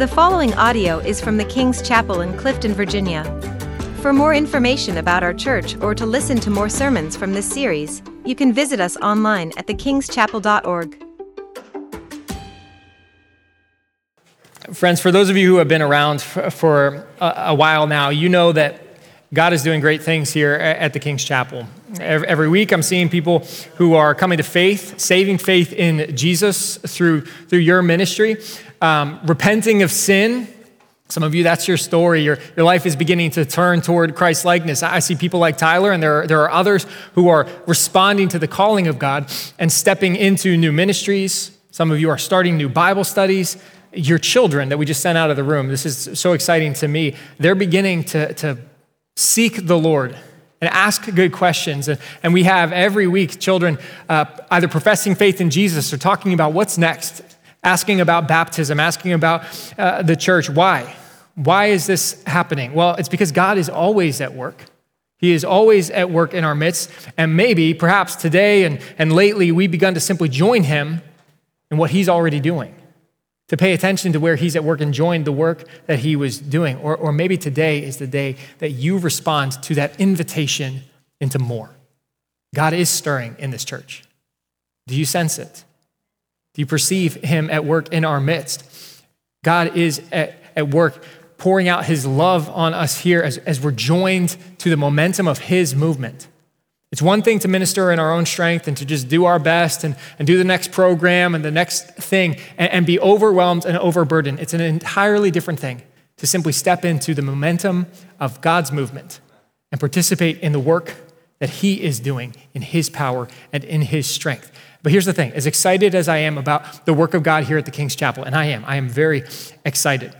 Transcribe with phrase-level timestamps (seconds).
[0.00, 3.22] The following audio is from the King's Chapel in Clifton, Virginia.
[4.00, 8.00] For more information about our church or to listen to more sermons from this series,
[8.24, 11.04] you can visit us online at thekingschapel.org.
[14.72, 18.52] Friends, for those of you who have been around for a while now, you know
[18.52, 18.82] that
[19.34, 21.66] God is doing great things here at the King's Chapel.
[22.00, 23.40] Every week, I'm seeing people
[23.76, 28.38] who are coming to faith, saving faith in Jesus through, through your ministry
[28.80, 30.48] um, repenting of sin.
[31.08, 32.22] Some of you, that's your story.
[32.22, 34.82] Your, your life is beginning to turn toward Christ likeness.
[34.82, 38.38] I see people like Tyler, and there are, there are others who are responding to
[38.38, 41.56] the calling of God and stepping into new ministries.
[41.72, 43.56] Some of you are starting new Bible studies.
[43.92, 46.86] Your children that we just sent out of the room, this is so exciting to
[46.86, 47.16] me.
[47.38, 48.58] They're beginning to, to
[49.16, 50.16] seek the Lord
[50.60, 51.88] and ask good questions.
[52.22, 53.78] And, we have every week children
[54.08, 57.22] uh, either professing faith in Jesus or talking about what's next
[57.62, 59.44] asking about baptism, asking about
[59.78, 60.48] uh, the church.
[60.48, 60.96] Why?
[61.34, 62.74] Why is this happening?
[62.74, 64.64] Well, it's because God is always at work.
[65.18, 66.90] He is always at work in our midst.
[67.16, 71.02] And maybe, perhaps today and, and lately, we've begun to simply join Him
[71.70, 72.74] in what He's already doing,
[73.48, 76.38] to pay attention to where He's at work and join the work that He was
[76.38, 76.78] doing.
[76.78, 80.82] Or, or maybe today is the day that you respond to that invitation
[81.20, 81.70] into more.
[82.54, 84.02] God is stirring in this church.
[84.86, 85.64] Do you sense it?
[86.54, 88.64] Do you perceive him at work in our midst?
[89.44, 91.04] God is at, at work
[91.38, 95.38] pouring out his love on us here as, as we're joined to the momentum of
[95.38, 96.28] his movement.
[96.92, 99.84] It's one thing to minister in our own strength and to just do our best
[99.84, 103.78] and, and do the next program and the next thing and, and be overwhelmed and
[103.78, 104.40] overburdened.
[104.40, 105.82] It's an entirely different thing
[106.16, 107.86] to simply step into the momentum
[108.18, 109.20] of God's movement
[109.70, 110.94] and participate in the work
[111.38, 114.50] that He is doing in His power and in His strength.
[114.82, 117.58] But here's the thing as excited as I am about the work of God here
[117.58, 119.24] at the King's Chapel, and I am, I am very
[119.64, 120.14] excited.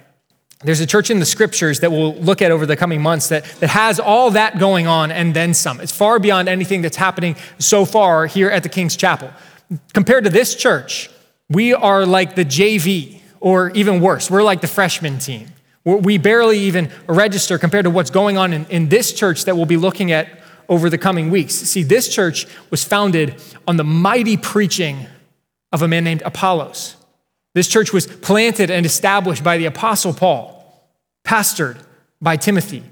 [0.62, 3.44] There's a church in the scriptures that we'll look at over the coming months that,
[3.60, 5.81] that has all that going on and then some.
[5.81, 9.31] It's far beyond anything that's happening so far here at the King's Chapel.
[9.94, 11.09] Compared to this church,
[11.48, 15.48] we are like the JV, or even worse, we're like the freshman team.
[15.82, 19.65] We barely even register compared to what's going on in, in this church that we'll
[19.65, 20.40] be looking at
[20.70, 21.54] over the coming weeks.
[21.54, 23.34] See, this church was founded
[23.66, 25.06] on the mighty preaching
[25.72, 26.97] of a man named Apollos.
[27.54, 30.88] This church was planted and established by the Apostle Paul,
[31.26, 31.76] pastored
[32.22, 32.84] by Timothy.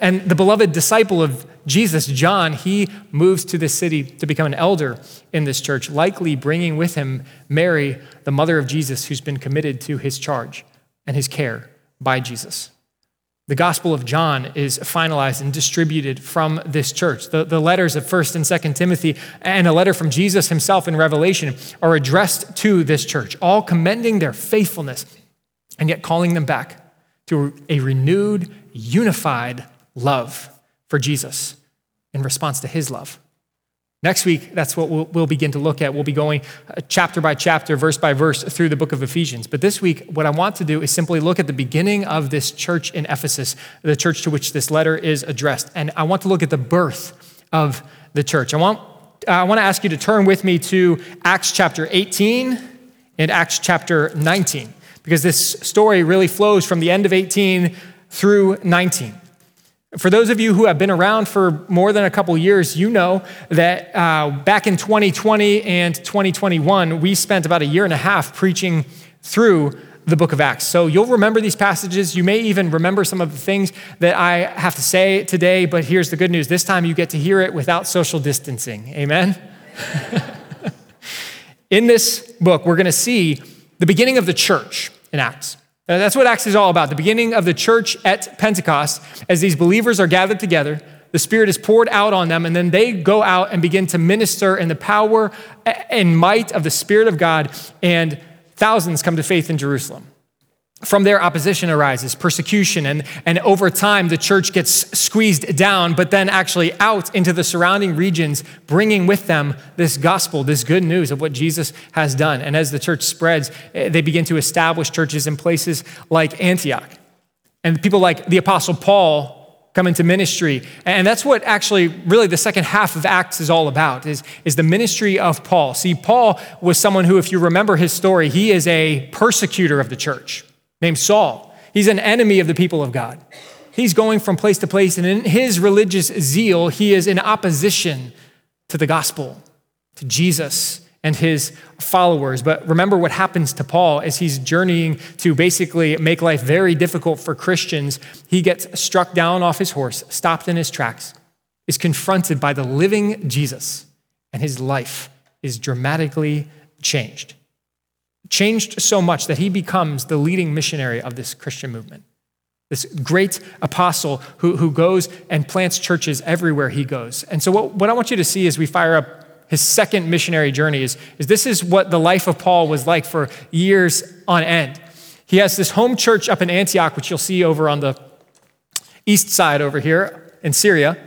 [0.00, 4.54] And the beloved disciple of Jesus, John, he moves to this city to become an
[4.54, 4.98] elder
[5.32, 9.80] in this church, likely bringing with him Mary, the mother of Jesus, who's been committed
[9.82, 10.64] to his charge
[11.06, 12.70] and his care by Jesus.
[13.48, 17.30] The Gospel of John is finalized and distributed from this church.
[17.30, 20.94] The, the letters of 1st and 2nd Timothy and a letter from Jesus himself in
[20.94, 25.06] Revelation are addressed to this church, all commending their faithfulness
[25.78, 26.92] and yet calling them back
[27.28, 30.50] to a renewed, unified love
[30.88, 31.56] for Jesus
[32.12, 33.18] in response to his love.
[34.00, 35.92] Next week, that's what we'll, we'll, begin to look at.
[35.92, 39.48] We'll be going uh, chapter by chapter, verse by verse through the book of Ephesians.
[39.48, 42.30] But this week, what I want to do is simply look at the beginning of
[42.30, 45.72] this church in Ephesus, the church to which this letter is addressed.
[45.74, 47.82] And I want to look at the birth of
[48.12, 48.54] the church.
[48.54, 48.78] I want,
[49.26, 52.56] I want to ask you to turn with me to Acts chapter 18
[53.18, 54.72] and Acts chapter 19,
[55.02, 57.74] because this story really flows from the end of 18
[58.10, 59.20] through 19.
[59.96, 62.90] For those of you who have been around for more than a couple years, you
[62.90, 67.96] know that uh, back in 2020 and 2021, we spent about a year and a
[67.96, 68.84] half preaching
[69.22, 69.72] through
[70.04, 70.64] the book of Acts.
[70.66, 72.14] So you'll remember these passages.
[72.14, 75.84] You may even remember some of the things that I have to say today, but
[75.84, 78.88] here's the good news this time you get to hear it without social distancing.
[78.88, 79.40] Amen?
[81.70, 83.40] in this book, we're going to see
[83.78, 85.56] the beginning of the church in Acts.
[85.88, 89.00] Uh, that's what Acts is all about the beginning of the church at Pentecost.
[89.26, 90.82] As these believers are gathered together,
[91.12, 93.98] the Spirit is poured out on them, and then they go out and begin to
[93.98, 95.30] minister in the power
[95.64, 97.50] and might of the Spirit of God,
[97.82, 98.20] and
[98.56, 100.06] thousands come to faith in Jerusalem.
[100.84, 106.12] From there, opposition arises, persecution, and, and over time, the church gets squeezed down, but
[106.12, 111.10] then actually out into the surrounding regions, bringing with them this gospel, this good news
[111.10, 112.40] of what Jesus has done.
[112.40, 116.88] And as the church spreads, eh, they begin to establish churches in places like Antioch.
[117.64, 120.62] And people like the Apostle Paul come into ministry.
[120.86, 124.54] And that's what actually, really, the second half of Acts is all about, is, is
[124.54, 125.74] the ministry of Paul.
[125.74, 129.88] See, Paul was someone who, if you remember his story, he is a persecutor of
[129.88, 130.44] the church
[130.80, 131.54] named Saul.
[131.72, 133.24] He's an enemy of the people of God.
[133.72, 138.12] He's going from place to place, and in his religious zeal, he is in opposition
[138.68, 139.40] to the gospel,
[139.96, 142.42] to Jesus and his followers.
[142.42, 147.20] But remember what happens to Paul as he's journeying to basically make life very difficult
[147.20, 148.00] for Christians.
[148.26, 151.14] He gets struck down off his horse, stopped in his tracks,
[151.66, 153.86] is confronted by the living Jesus,
[154.32, 155.08] and his life
[155.42, 156.48] is dramatically
[156.82, 157.34] changed.
[158.28, 162.04] Changed so much that he becomes the leading missionary of this Christian movement.
[162.70, 167.22] This great apostle who, who goes and plants churches everywhere he goes.
[167.24, 170.10] And so, what, what I want you to see as we fire up his second
[170.10, 174.02] missionary journey is, is this is what the life of Paul was like for years
[174.28, 174.78] on end.
[175.24, 177.98] He has this home church up in Antioch, which you'll see over on the
[179.06, 180.98] east side over here in Syria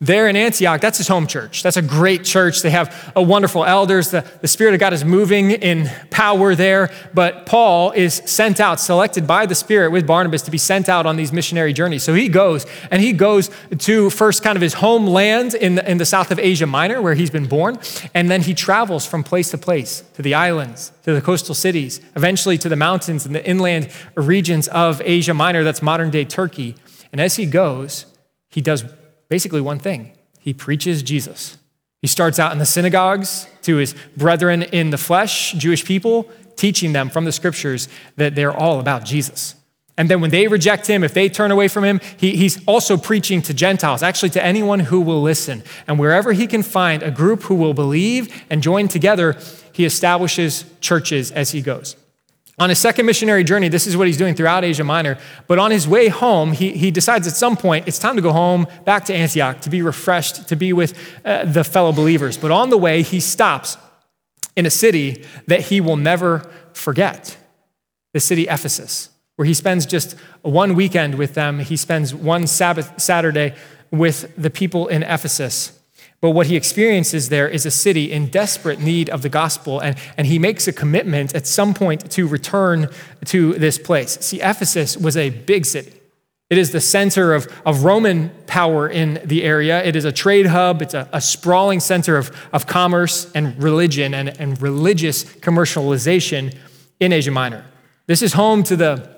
[0.00, 1.64] there in Antioch, that's his home church.
[1.64, 2.62] That's a great church.
[2.62, 4.12] They have a wonderful elders.
[4.12, 6.90] The, the Spirit of God is moving in power there.
[7.14, 11.04] But Paul is sent out, selected by the Spirit with Barnabas to be sent out
[11.04, 12.04] on these missionary journeys.
[12.04, 15.98] So he goes, and he goes to first kind of his homeland in the, in
[15.98, 17.76] the south of Asia Minor, where he's been born.
[18.14, 22.00] And then he travels from place to place, to the islands, to the coastal cities,
[22.14, 26.76] eventually to the mountains and the inland regions of Asia Minor, that's modern day Turkey.
[27.10, 28.06] And as he goes,
[28.48, 28.84] he does
[29.28, 31.58] basically one thing he preaches Jesus.
[32.00, 36.92] He starts out in the synagogues to his brethren in the flesh, Jewish people, teaching
[36.92, 39.54] them from the scriptures that they're all about Jesus.
[39.96, 42.96] And then when they reject him, if they turn away from him, he, he's also
[42.96, 45.64] preaching to Gentiles, actually to anyone who will listen.
[45.88, 49.36] And wherever he can find a group who will believe and join together,
[49.72, 51.96] he establishes churches as he goes.
[52.58, 55.16] On his second missionary journey, this is what he's doing throughout Asia Minor.
[55.46, 58.32] But on his way home, he, he decides at some point it's time to go
[58.32, 62.36] home back to Antioch to be refreshed, to be with uh, the fellow believers.
[62.36, 63.76] But on the way, he stops
[64.56, 67.36] in a city that he will never forget
[68.12, 71.60] the city Ephesus, where he spends just one weekend with them.
[71.60, 73.54] He spends one Sabbath Saturday
[73.92, 75.77] with the people in Ephesus.
[76.20, 79.96] But what he experiences there is a city in desperate need of the gospel, and,
[80.16, 82.88] and he makes a commitment at some point to return
[83.26, 84.18] to this place.
[84.20, 85.92] See, Ephesus was a big city.
[86.50, 89.84] It is the center of, of Roman power in the area.
[89.84, 90.82] It is a trade hub.
[90.82, 96.56] It's a, a sprawling center of, of commerce and religion and, and religious commercialization
[96.98, 97.64] in Asia Minor.
[98.06, 99.16] This is home to the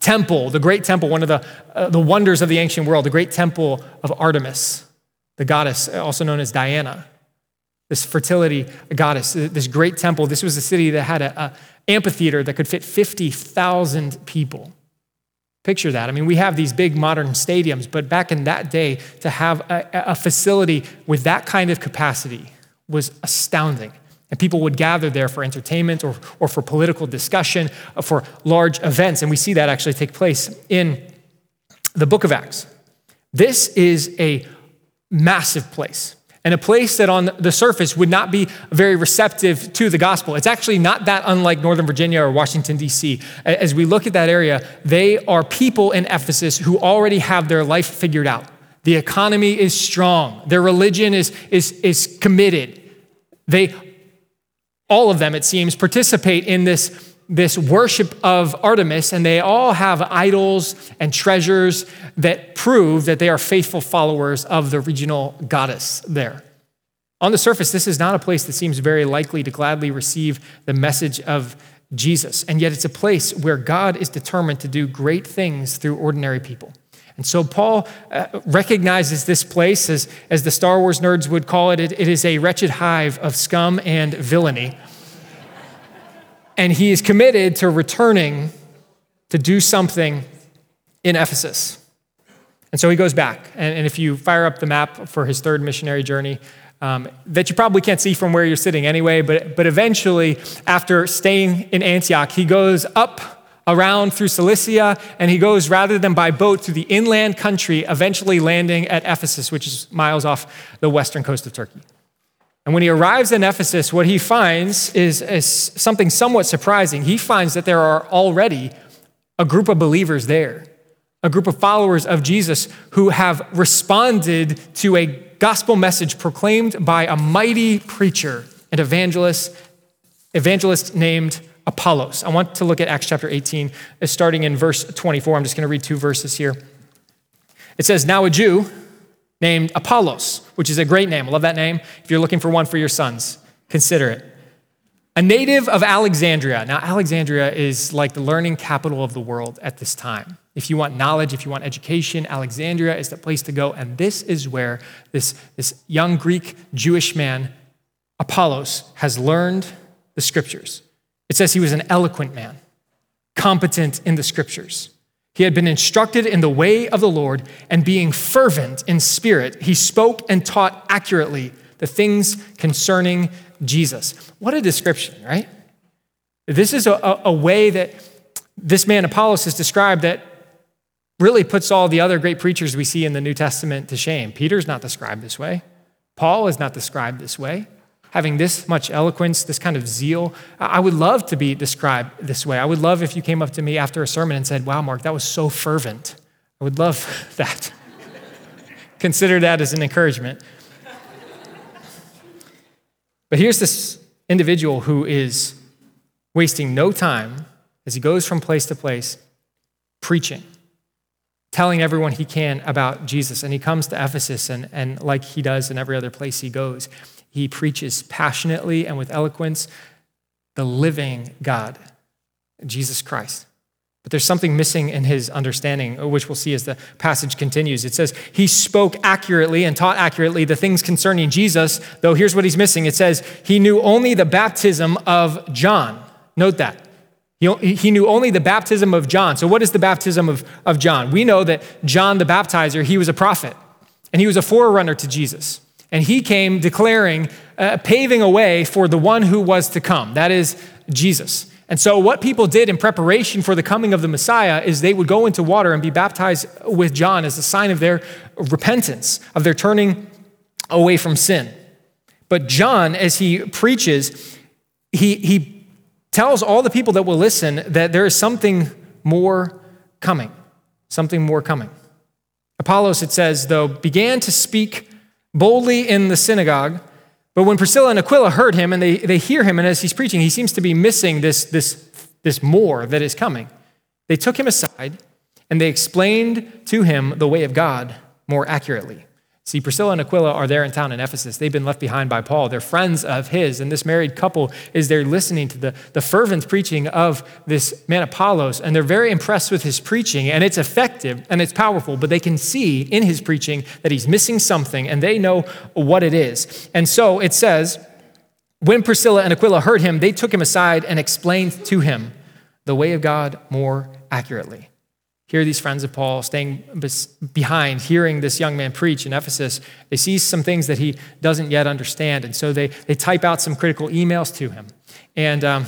[0.00, 3.10] temple, the great temple, one of the, uh, the wonders of the ancient world, the
[3.10, 4.87] great temple of Artemis
[5.38, 7.06] the goddess, also known as Diana,
[7.88, 10.26] this fertility goddess, uh, this great temple.
[10.26, 11.52] This was a city that had an
[11.86, 14.72] amphitheater that could fit 50,000 people.
[15.64, 16.08] Picture that.
[16.08, 19.60] I mean, we have these big modern stadiums, but back in that day, to have
[19.70, 22.50] a, a facility with that kind of capacity
[22.88, 23.92] was astounding.
[24.30, 28.82] And people would gather there for entertainment or, or for political discussion, or for large
[28.82, 29.22] events.
[29.22, 31.02] And we see that actually take place in
[31.94, 32.66] the book of Acts.
[33.32, 34.46] This is a
[35.10, 39.90] massive place and a place that on the surface would not be very receptive to
[39.90, 40.34] the gospel.
[40.34, 43.20] It's actually not that unlike Northern Virginia or Washington, D.C.
[43.44, 47.64] As we look at that area, they are people in Ephesus who already have their
[47.64, 48.46] life figured out.
[48.84, 52.80] The economy is strong, their religion is, is, is committed.
[53.46, 53.74] They,
[54.88, 59.72] all of them, it seems, participate in this this worship of Artemis, and they all
[59.72, 61.84] have idols and treasures
[62.16, 66.42] that prove that they are faithful followers of the regional goddess there.
[67.20, 70.40] On the surface, this is not a place that seems very likely to gladly receive
[70.64, 71.56] the message of
[71.94, 75.96] Jesus, and yet it's a place where God is determined to do great things through
[75.96, 76.72] ordinary people.
[77.16, 81.72] And so Paul uh, recognizes this place as, as the Star Wars nerds would call
[81.72, 84.78] it, it, it is a wretched hive of scum and villainy
[86.58, 88.50] and he is committed to returning
[89.30, 90.24] to do something
[91.04, 91.82] in Ephesus.
[92.72, 93.46] And so he goes back.
[93.54, 96.38] And, and if you fire up the map for his third missionary journey,
[96.82, 101.06] um, that you probably can't see from where you're sitting anyway, but, but eventually, after
[101.06, 106.30] staying in Antioch, he goes up around through Cilicia, and he goes rather than by
[106.30, 111.22] boat through the inland country, eventually landing at Ephesus, which is miles off the western
[111.22, 111.80] coast of Turkey.
[112.68, 117.00] And when he arrives in Ephesus, what he finds is, is, something somewhat surprising.
[117.04, 118.72] He finds that there are already
[119.38, 120.66] a group of believers there,
[121.22, 125.06] a group of followers of Jesus who have responded to a
[125.38, 129.56] gospel message proclaimed by a mighty preacher and evangelist,
[130.34, 132.22] evangelist named Apollos.
[132.22, 133.72] I want to look at Acts chapter 18,
[134.02, 135.38] uh, starting in verse 24.
[135.38, 136.54] I'm just going to read two verses here.
[137.78, 138.70] It says, Now a Jew,
[139.40, 141.28] named Apollos, which is a great name.
[141.28, 141.78] I love that name.
[142.02, 143.38] If you're looking for one for your sons,
[143.68, 144.24] consider it.
[145.14, 146.64] A native of Alexandria.
[146.66, 150.36] Now, Alexandria is like the learning capital of the world at this time.
[150.56, 153.72] If you want knowledge, if you want education, Alexandria is the place to go.
[153.72, 154.80] And this is where
[155.12, 157.52] this, this young Greek Jewish man
[158.18, 159.64] Apollos has learned
[160.16, 160.82] the scriptures.
[161.28, 162.58] It says he was an eloquent man,
[163.36, 164.90] competent in the scriptures.
[165.38, 169.62] He had been instructed in the way of the Lord, and being fervent in spirit,
[169.62, 173.30] he spoke and taught accurately the things concerning
[173.64, 174.32] Jesus.
[174.40, 175.48] What a description, right?
[176.48, 177.94] This is a, a, way that
[178.56, 180.24] this man Apollos is described that
[181.20, 184.32] really puts all the other great preachers we see in the New Testament to shame.
[184.32, 185.62] Peter's not described this way,
[186.16, 187.68] Paul is not described this way
[188.10, 190.34] having this much eloquence, this kind of zeal.
[190.58, 192.58] I would love to be described this way.
[192.58, 194.82] I would love if you came up to me after a sermon and said, Wow,
[194.82, 196.16] Mark, that was so fervent.
[196.60, 197.72] I would love that.
[198.98, 200.42] Consider that as an encouragement.
[203.30, 203.98] But here's this
[204.28, 205.54] individual who is
[206.34, 207.46] wasting no time
[207.86, 209.18] as he goes from place to place
[210.00, 210.42] preaching,
[211.52, 213.42] telling everyone he can about Jesus.
[213.42, 216.50] And he comes to Ephesus, and, and like he does in every other place he
[216.50, 216.88] goes,
[217.38, 219.68] he preaches passionately and with eloquence
[220.56, 221.78] the living God,
[222.66, 223.46] Jesus Christ.
[224.02, 227.84] But there's something missing in his understanding, which we'll see as the passage continues.
[227.84, 232.44] It says, He spoke accurately and taught accurately the things concerning Jesus, though here's what
[232.44, 232.86] he's missing.
[232.86, 236.02] It says, He knew only the baptism of John.
[236.36, 236.86] Note that.
[237.38, 239.36] He knew only the baptism of John.
[239.36, 241.12] So, what is the baptism of, of John?
[241.12, 243.56] We know that John the baptizer, he was a prophet,
[244.12, 245.60] and he was a forerunner to Jesus.
[245.90, 250.14] And he came declaring, uh, paving a way for the one who was to come.
[250.14, 251.50] That is Jesus.
[251.68, 254.94] And so, what people did in preparation for the coming of the Messiah is they
[254.94, 258.00] would go into water and be baptized with John as a sign of their
[258.36, 260.10] repentance, of their turning
[260.70, 261.52] away from sin.
[262.28, 264.38] But John, as he preaches,
[264.92, 265.66] he, he
[266.10, 268.70] tells all the people that will listen that there is something
[269.04, 269.60] more
[270.00, 270.32] coming.
[270.90, 271.70] Something more coming.
[272.58, 274.87] Apollos, it says, though, began to speak
[275.34, 276.80] boldly in the synagogue.
[277.34, 279.92] But when Priscilla and Aquila heard him and they, they hear him, and as he's
[279.92, 281.88] preaching, he seems to be missing this, this,
[282.22, 283.48] this more that is coming.
[284.08, 284.98] They took him aside
[285.50, 287.94] and they explained to him the way of God
[288.26, 289.04] more accurately.
[289.48, 291.38] See, Priscilla and Aquila are there in town in Ephesus.
[291.38, 292.50] They've been left behind by Paul.
[292.50, 293.60] They're friends of his.
[293.60, 298.02] And this married couple is there listening to the, the fervent preaching of this man
[298.02, 298.60] Apollos.
[298.60, 300.28] And they're very impressed with his preaching.
[300.28, 301.96] And it's effective and it's powerful.
[301.96, 305.40] But they can see in his preaching that he's missing something and they know
[305.72, 306.68] what it is.
[306.74, 307.78] And so it says,
[308.60, 312.12] when Priscilla and Aquila heard him, they took him aside and explained to him
[312.66, 314.68] the way of God more accurately.
[315.28, 316.64] Here, these friends of Paul staying
[317.34, 319.60] behind, hearing this young man preach in Ephesus.
[319.90, 322.24] They see some things that he doesn't yet understand.
[322.24, 324.68] And so they, they type out some critical emails to him.
[325.16, 325.66] And um,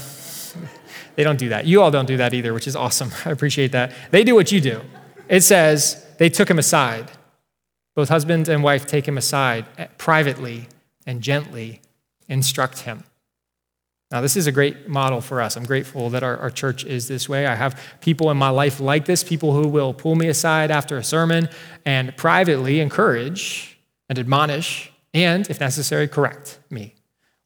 [1.15, 1.67] they don't do that.
[1.67, 3.11] You all don't do that either, which is awesome.
[3.27, 3.93] I appreciate that.
[4.11, 4.81] They do what you do.
[5.29, 7.11] It says they took him aside.
[7.95, 10.69] Both husband and wife take him aside eh, privately
[11.05, 11.83] and gently
[12.29, 13.05] instruct him.
[14.11, 15.57] Now, this is a great model for us.
[15.57, 17.47] I'm grateful that our, our church is this way.
[17.47, 20.97] I have people in my life like this, people who will pull me aside after
[20.97, 21.49] a sermon
[21.87, 26.95] and privately encourage and admonish and, if necessary, correct me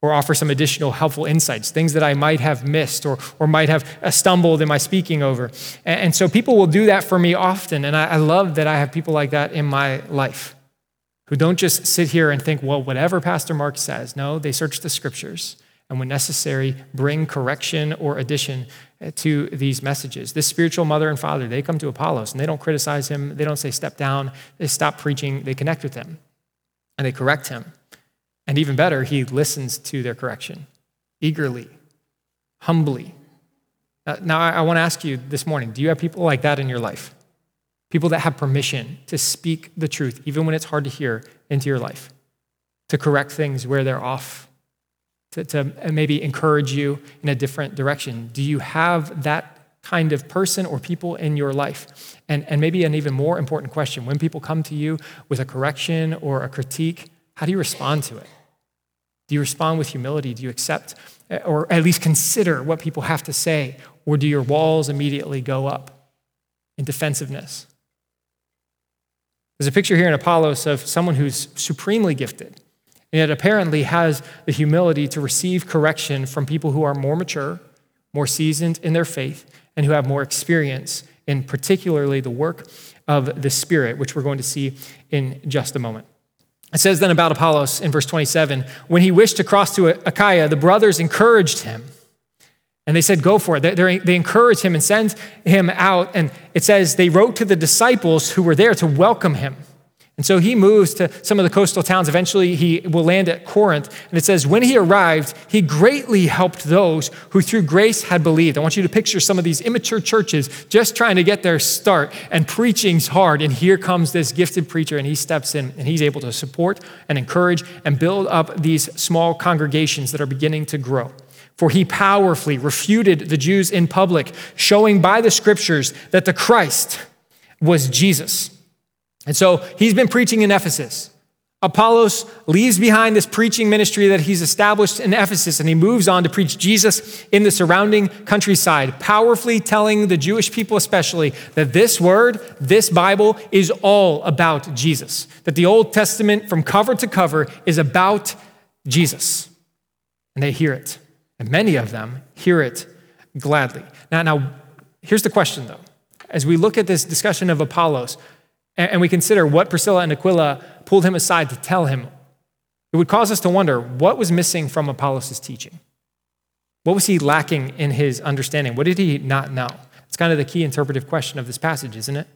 [0.04, 3.70] or offer some additional helpful insights, things that I might have missed or, or might
[3.70, 5.50] have uh, stumbled in my speaking over.
[5.86, 7.86] And, and so people will do that for me often.
[7.86, 10.56] And I, I love that I have people like that in my life
[11.28, 14.14] who don't just sit here and think, well, whatever Pastor Mark says.
[14.14, 15.56] No, they search the scriptures
[15.90, 18.66] and when necessary, bring correction or addition
[19.00, 20.32] uh, to these messages.
[20.32, 23.36] This spiritual mother and father, they come to Apollos and they don't criticize him.
[23.36, 24.32] They don't say, step down.
[24.58, 25.42] They stop preaching.
[25.42, 26.18] They connect with him
[26.96, 27.72] and they correct him.
[28.46, 30.66] And even better, he listens to their correction
[31.20, 31.68] eagerly,
[32.62, 33.14] humbly.
[34.06, 36.58] Uh, now, I want to ask you this morning do you have people like that
[36.58, 37.14] in your life?
[37.90, 41.68] People that have permission to speak the truth, even when it's hard to hear, into
[41.68, 42.12] your life,
[42.88, 44.48] to correct things where they're off
[45.34, 48.30] to, to uh, maybe encourage you in a different direction?
[48.32, 52.16] Do you have that kind of person or people in your life?
[52.28, 54.98] And, and maybe an even more important question when people come to you
[55.28, 58.26] with a correction or a critique, how do you respond to it?
[59.26, 60.34] Do you respond with humility?
[60.34, 60.94] Do you accept
[61.30, 63.76] uh, or at least consider what people have to say?
[64.06, 66.10] Or do your walls immediately go up
[66.78, 67.66] in defensiveness?
[69.58, 72.60] There's a picture here in Apollos of someone who's supremely gifted
[73.18, 77.60] yet apparently has the humility to receive correction from people who are more mature,
[78.12, 82.68] more seasoned in their faith, and who have more experience in particularly the work
[83.06, 84.76] of the Spirit, which we're going to see
[85.10, 86.06] in just a moment.
[86.72, 90.48] It says then about Apollos in verse 27 when he wished to cross to Achaia,
[90.48, 91.84] the brothers encouraged him.
[92.86, 93.60] And they said, Go for it.
[93.60, 96.10] They, they encouraged him and sent him out.
[96.14, 99.56] And it says they wrote to the disciples who were there to welcome him.
[100.16, 102.08] And so he moves to some of the coastal towns.
[102.08, 103.88] Eventually, he will land at Corinth.
[104.10, 108.56] And it says, When he arrived, he greatly helped those who through grace had believed.
[108.56, 111.58] I want you to picture some of these immature churches just trying to get their
[111.58, 113.42] start, and preaching's hard.
[113.42, 116.78] And here comes this gifted preacher, and he steps in, and he's able to support
[117.08, 121.10] and encourage and build up these small congregations that are beginning to grow.
[121.56, 127.00] For he powerfully refuted the Jews in public, showing by the scriptures that the Christ
[127.60, 128.53] was Jesus.
[129.26, 131.10] And so he's been preaching in Ephesus.
[131.64, 136.22] Apollos leaves behind this preaching ministry that he's established in Ephesus and he moves on
[136.22, 141.98] to preach Jesus in the surrounding countryside, powerfully telling the Jewish people, especially, that this
[141.98, 145.26] word, this Bible, is all about Jesus.
[145.44, 148.34] That the Old Testament, from cover to cover, is about
[148.86, 149.48] Jesus.
[150.36, 150.98] And they hear it.
[151.38, 152.86] And many of them hear it
[153.38, 153.84] gladly.
[154.12, 154.52] Now, now
[155.00, 155.80] here's the question though.
[156.28, 158.18] As we look at this discussion of Apollos,
[158.76, 162.08] and we consider what Priscilla and Aquila pulled him aside to tell him,
[162.92, 165.80] it would cause us to wonder what was missing from Apollos' teaching?
[166.84, 168.74] What was he lacking in his understanding?
[168.74, 169.68] What did he not know?
[170.06, 172.28] It's kind of the key interpretive question of this passage, isn't it?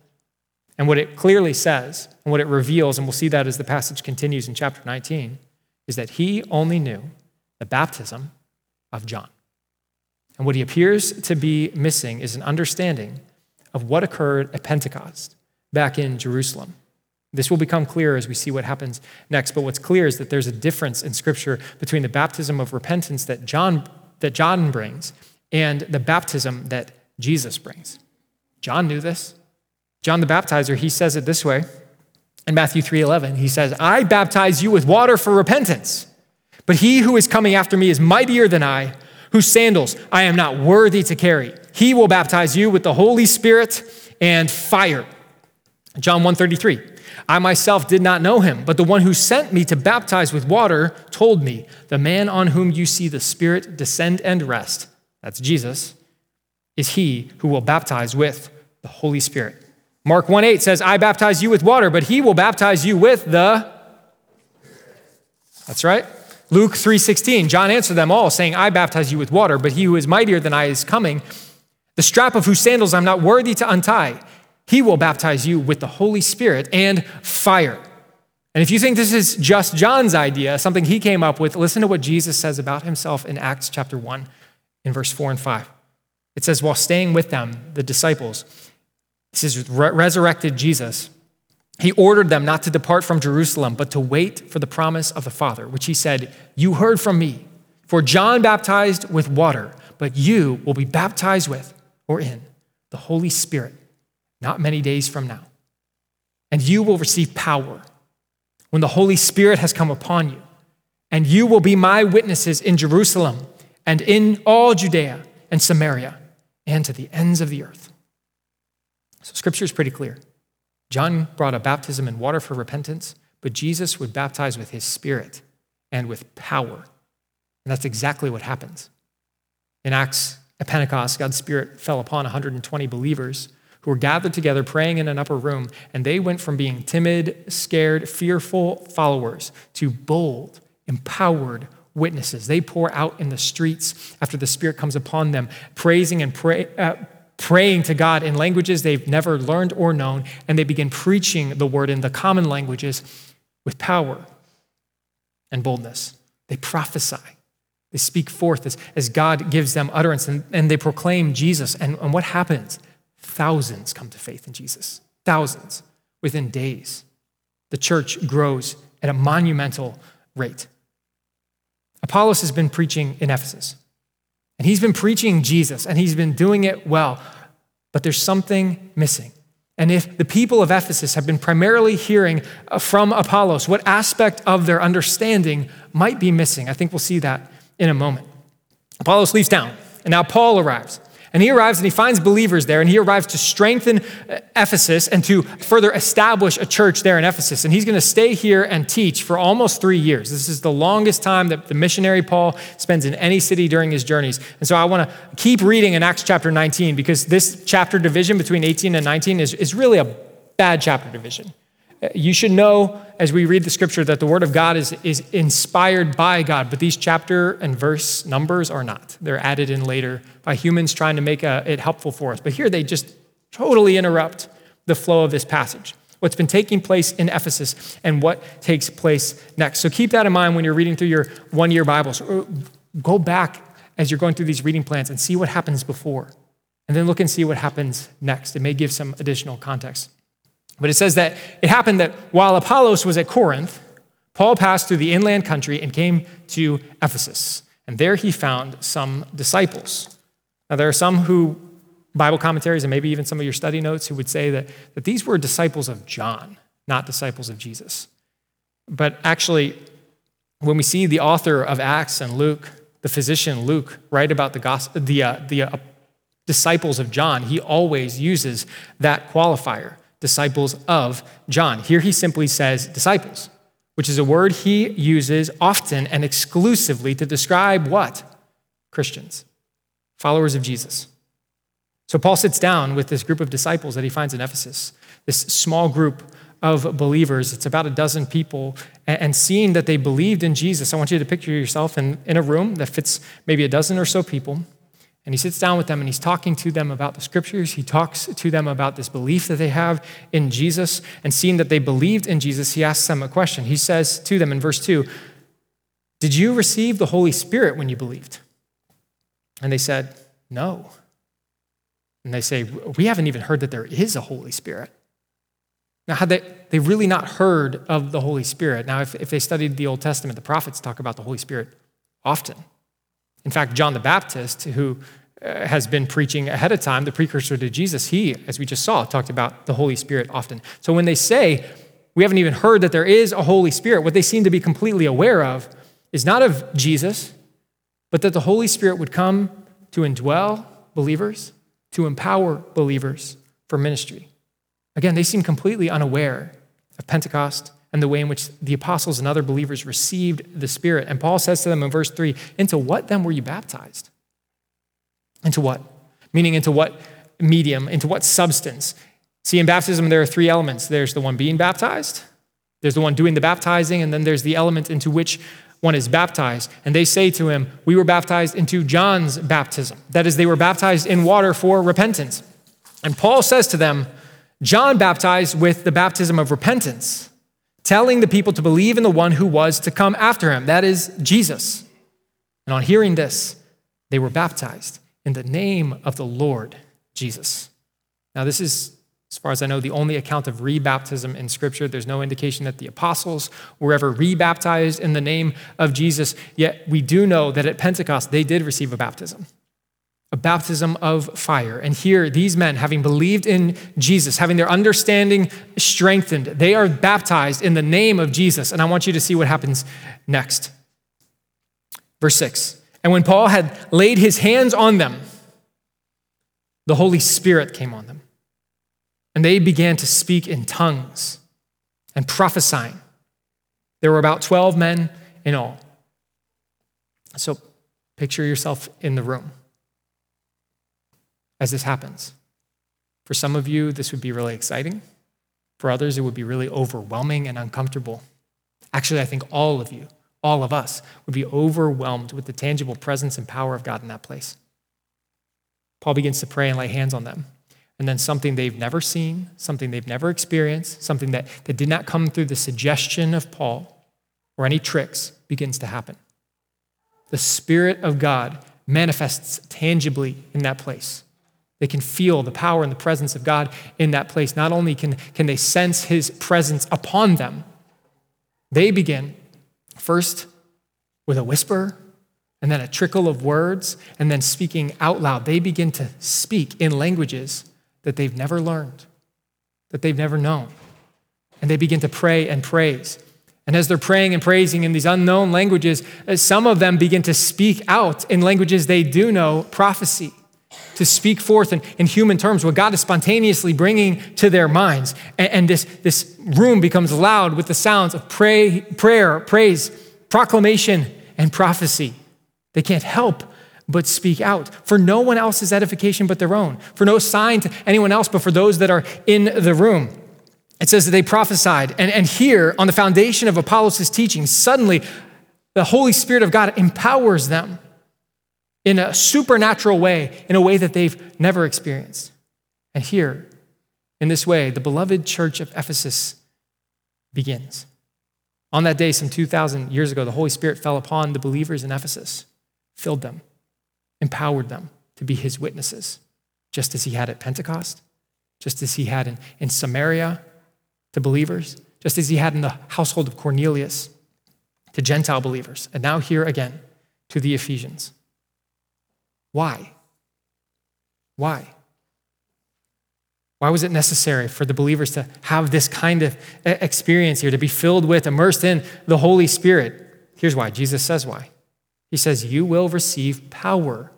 [0.78, 3.64] And what it clearly says, and what it reveals, and we'll see that as the
[3.64, 5.38] passage continues in chapter 19,
[5.86, 7.02] is that he only knew
[7.58, 8.30] the baptism
[8.92, 9.28] of John.
[10.38, 13.20] And what he appears to be missing is an understanding
[13.74, 15.34] of what occurred at Pentecost
[15.72, 16.74] back in Jerusalem.
[17.32, 19.52] This will become clear as we see what happens next.
[19.52, 23.24] But what's clear is that there's a difference in Scripture between the baptism of repentance
[23.26, 23.88] that John,
[24.20, 25.12] that John brings
[25.52, 27.98] and the baptism that Jesus brings.
[28.60, 29.34] John knew this.
[30.02, 31.64] John the baptizer, he says it this way
[32.46, 33.36] in Matthew 3:11.
[33.36, 36.06] He says, "I baptize you with water for repentance,
[36.64, 38.94] but he who is coming after me is mightier than I,
[39.32, 41.54] whose sandals I am not worthy to carry.
[41.72, 43.82] He will baptize you with the Holy Spirit
[44.20, 45.04] and fire."
[45.98, 46.80] John 133.
[47.28, 50.46] I myself did not know him, but the one who sent me to baptize with
[50.46, 54.88] water told me, The man on whom you see the Spirit descend and rest,
[55.22, 55.94] that's Jesus,
[56.76, 58.50] is he who will baptize with
[58.82, 59.56] the Holy Spirit.
[60.04, 63.24] Mark 1 8 says, I baptize you with water, but he will baptize you with
[63.24, 63.70] the.
[65.66, 66.06] That's right.
[66.50, 69.96] Luke 3:16, John answered them all, saying, I baptize you with water, but he who
[69.96, 71.20] is mightier than I is coming,
[71.96, 74.20] the strap of whose sandals I'm not worthy to untie.
[74.68, 77.82] He will baptize you with the Holy Spirit and fire.
[78.54, 81.80] And if you think this is just John's idea, something he came up with, listen
[81.80, 84.28] to what Jesus says about himself in Acts chapter 1,
[84.84, 85.70] in verse 4 and 5.
[86.36, 88.44] It says, While staying with them, the disciples,
[89.32, 91.08] this is resurrected Jesus,
[91.80, 95.24] he ordered them not to depart from Jerusalem, but to wait for the promise of
[95.24, 97.46] the Father, which he said, You heard from me.
[97.86, 101.72] For John baptized with water, but you will be baptized with,
[102.06, 102.42] or in,
[102.90, 103.74] the Holy Spirit
[104.40, 105.44] not many days from now.
[106.50, 107.82] And you will receive power
[108.70, 110.42] when the Holy Spirit has come upon you.
[111.10, 113.38] And you will be my witnesses in Jerusalem
[113.86, 116.18] and in all Judea and Samaria
[116.66, 117.90] and to the ends of the earth.
[119.22, 120.18] So, scripture is pretty clear.
[120.90, 125.42] John brought a baptism in water for repentance, but Jesus would baptize with his spirit
[125.90, 126.84] and with power.
[127.64, 128.90] And that's exactly what happens.
[129.84, 133.48] In Acts at Pentecost, God's Spirit fell upon 120 believers
[133.80, 137.44] who were gathered together praying in an upper room, and they went from being timid,
[137.48, 142.46] scared, fearful followers to bold, empowered witnesses.
[142.46, 146.68] They pour out in the streets after the Spirit comes upon them, praising and pray,
[146.76, 146.96] uh,
[147.36, 151.66] praying to God in languages they've never learned or known, and they begin preaching the
[151.66, 153.02] word in the common languages
[153.64, 154.24] with power
[155.50, 156.14] and boldness.
[156.48, 157.16] They prophesy.
[157.92, 161.74] They speak forth as, as God gives them utterance, and, and they proclaim Jesus.
[161.74, 162.78] And, and what happens?
[163.18, 165.00] Thousands come to faith in Jesus.
[165.24, 165.82] Thousands
[166.22, 167.04] within days.
[167.70, 169.98] The church grows at a monumental
[170.34, 170.66] rate.
[172.02, 173.76] Apollos has been preaching in Ephesus,
[174.58, 177.20] and he's been preaching Jesus, and he's been doing it well,
[177.92, 179.32] but there's something missing.
[179.76, 184.42] And if the people of Ephesus have been primarily hearing uh, from Apollos, what aspect
[184.44, 186.68] of their understanding might be missing?
[186.68, 188.26] I think we'll see that in a moment.
[188.98, 191.00] Apollos leaves town, and now Paul arrives.
[191.32, 195.08] And he arrives and he finds believers there, and he arrives to strengthen uh, Ephesus
[195.08, 197.64] and to further establish a church there in Ephesus.
[197.64, 200.30] And he's going to stay here and teach for almost three years.
[200.30, 204.04] This is the longest time that the missionary Paul spends in any city during his
[204.04, 204.40] journeys.
[204.60, 208.38] And so I want to keep reading in Acts chapter 19 because this chapter division
[208.38, 210.16] between 18 and 19 is, is really a
[210.56, 211.52] bad chapter division.
[212.14, 215.20] You should know as we read the scripture that the word of God is, is
[215.32, 219.16] inspired by God, but these chapter and verse numbers are not.
[219.20, 222.40] They're added in later by humans trying to make a, it helpful for us.
[222.40, 223.14] But here they just
[223.50, 224.48] totally interrupt
[224.86, 225.94] the flow of this passage.
[226.20, 229.80] what's been taking place in Ephesus and what takes place next.
[229.80, 232.20] So keep that in mind when you're reading through your one year Bibles.
[232.20, 232.44] Uh,
[233.02, 233.62] go back
[233.96, 236.30] as you're going through these reading plans and see what happens before.
[236.86, 238.56] And then look and see what happens next.
[238.56, 240.10] It may give some additional context.
[240.80, 243.80] But it says that it happened that while Apollos was at Corinth,
[244.34, 247.62] Paul passed through the inland country and came to Ephesus.
[247.88, 250.16] And there he found some disciples.
[250.70, 251.60] Now, there are some who,
[252.14, 255.04] Bible commentaries and maybe even some of your study notes, who would say that, that
[255.04, 258.06] these were disciples of John, not disciples of Jesus.
[258.88, 259.76] But actually,
[260.60, 264.58] when we see the author of Acts and Luke, the physician Luke, write about the,
[264.58, 265.76] gospel, the, uh, the uh,
[266.46, 268.66] disciples of John, he always uses
[269.00, 271.80] that qualifier disciples of John.
[271.80, 273.50] Here he simply says disciples,
[273.94, 278.22] which is a word he uses often and exclusively to describe what?
[278.90, 279.44] Christians,
[280.16, 281.08] followers of Jesus.
[282.08, 284.92] So Paul sits down with this group of disciples that he finds in Ephesus,
[285.26, 286.22] this small group
[286.62, 287.52] of believers.
[287.52, 288.76] It's about a dozen people.
[289.06, 292.36] And seeing that they believed in Jesus, I want you to picture yourself in, in
[292.36, 294.60] a room that fits maybe a dozen or so people.
[295.28, 297.74] And he sits down with them and he's talking to them about the scriptures.
[297.74, 301.02] He talks to them about this belief that they have in Jesus.
[301.22, 303.64] And seeing that they believed in Jesus, he asks them a question.
[303.64, 305.04] He says to them in verse 2
[306.18, 308.38] Did you receive the Holy Spirit when you believed?
[309.60, 310.16] And they said,
[310.48, 310.92] No.
[312.24, 312.62] And they say,
[312.96, 314.90] We haven't even heard that there is a Holy Spirit.
[316.06, 318.86] Now, had they, they really not heard of the Holy Spirit?
[318.86, 321.68] Now, if, if they studied the Old Testament, the prophets talk about the Holy Spirit
[322.24, 322.56] often.
[323.44, 324.98] In fact, John the Baptist, who
[325.40, 328.82] uh, has been preaching ahead of time, the precursor to Jesus, he, as we just
[328.82, 330.60] saw, talked about the Holy Spirit often.
[330.80, 331.64] So when they say,
[332.14, 334.60] we haven't even heard that there is a Holy Spirit, what they seem to be
[334.60, 335.68] completely aware of
[336.12, 337.32] is not of Jesus,
[338.10, 339.50] but that the Holy Spirit would come
[339.92, 341.52] to indwell believers,
[341.92, 343.36] to empower believers
[343.68, 344.28] for ministry.
[344.96, 346.52] Again, they seem completely unaware
[346.98, 351.08] of Pentecost and the way in which the apostles and other believers received the Spirit.
[351.08, 354.10] And Paul says to them in verse 3 Into what then were you baptized?
[355.44, 355.80] Into what?
[356.32, 357.00] Meaning, into what
[357.40, 357.88] medium?
[357.88, 358.94] Into what substance?
[359.42, 362.22] See, in baptism, there are three elements there's the one being baptized,
[362.82, 365.40] there's the one doing the baptizing, and then there's the element into which
[365.80, 366.70] one is baptized.
[366.84, 369.98] And they say to him, We were baptized into John's baptism.
[370.10, 372.44] That is, they were baptized in water for repentance.
[373.02, 374.06] And Paul says to them,
[374.62, 377.28] John baptized with the baptism of repentance
[377.88, 380.84] telling the people to believe in the one who was to come after him, that
[380.84, 381.84] is Jesus.
[382.66, 383.56] And on hearing this,
[384.10, 386.76] they were baptized in the name of the Lord
[387.14, 387.70] Jesus.
[388.34, 388.94] Now, this is,
[389.32, 391.88] as far as I know, the only account of rebaptism in Scripture.
[391.88, 393.48] There's no indication that the apostles
[393.80, 398.30] were ever rebaptized in the name of Jesus, yet we do know that at Pentecost
[398.30, 399.46] they did receive a baptism
[400.30, 401.78] a baptism of fire.
[401.78, 407.62] And here, these men, having believed in Jesus, having their understanding strengthened, they are baptized
[407.62, 408.70] in the name of Jesus.
[408.70, 409.84] And I want you to see what happens
[410.26, 410.70] next.
[412.20, 415.20] Verse 6 And when Paul had laid his hands on them,
[416.86, 418.22] the Holy Spirit came on them.
[419.34, 421.38] And they began to speak in tongues
[422.14, 423.00] and prophesying.
[424.02, 425.10] There were about 12 men
[425.44, 425.78] in all.
[427.36, 427.58] So
[428.16, 429.52] picture yourself in the room
[431.60, 432.32] as this happens.
[433.24, 435.02] For some of you, this would be really exciting.
[435.78, 438.22] For others, it would be really overwhelming and uncomfortable.
[438.92, 440.08] Actually, I think all of you,
[440.42, 444.08] all of us, would be overwhelmed with the tangible presence and power of God in
[444.08, 444.56] that place.
[446.00, 447.46] Paul begins to pray and lay hands on them.
[447.98, 452.06] And then something they've never seen, something they've never experienced, something that, that did not
[452.06, 454.06] come through the suggestion of Paul
[454.56, 456.16] or any tricks begins to happen.
[457.30, 461.24] The Spirit of God manifests tangibly in that place.
[461.80, 464.56] They can feel the power and the presence of God in that place.
[464.56, 467.64] Not only can, can they sense his presence upon them,
[468.70, 469.36] they begin
[469.96, 470.46] first
[471.26, 471.96] with a whisper,
[472.60, 475.44] and then a trickle of words, and then speaking out loud.
[475.44, 477.64] They begin to speak in languages
[478.02, 479.04] that they've never learned,
[479.90, 480.68] that they've never known.
[481.60, 483.18] And they begin to pray and praise.
[483.66, 487.22] And as they're praying and praising in these unknown languages, uh, some of them begin
[487.22, 490.32] to speak out in languages they do know prophecy
[490.96, 495.14] to speak forth in, in human terms what God is spontaneously bringing to their minds.
[495.38, 499.90] And, and this, this room becomes loud with the sounds of pray, prayer, praise,
[500.28, 502.14] proclamation, and prophecy.
[502.74, 503.44] They can't help
[503.88, 507.70] but speak out for no one else's edification but their own, for no sign to
[507.86, 510.10] anyone else but for those that are in the room.
[510.80, 511.94] It says that they prophesied.
[511.98, 515.02] And, and here, on the foundation of Apollos' teaching, suddenly
[515.74, 517.78] the Holy Spirit of God empowers them
[518.88, 522.32] in a supernatural way, in a way that they've never experienced.
[522.94, 523.46] And here,
[524.20, 526.34] In this way, the beloved church of Ephesus
[527.32, 527.86] begins.
[528.72, 531.92] On that day, some 2,000 years ago, the Holy Spirit fell upon the believers in
[531.92, 532.44] Ephesus,
[532.96, 533.42] filled them,
[534.20, 536.18] empowered them to be his witnesses,
[536.72, 538.02] just as he had at Pentecost,
[538.58, 540.42] just as he had in, in Samaria
[541.12, 544.10] to believers, just as he had in the household of Cornelius
[544.94, 546.80] to Gentile believers, and now here again
[547.28, 548.12] to the Ephesians.
[549.52, 549.92] Why?
[551.36, 551.74] Why?
[553.58, 557.58] Why was it necessary for the believers to have this kind of experience here, to
[557.58, 560.30] be filled with, immersed in the Holy Spirit?
[560.36, 560.70] Here's why.
[560.70, 561.50] Jesus says why.
[562.10, 564.12] He says, You will receive power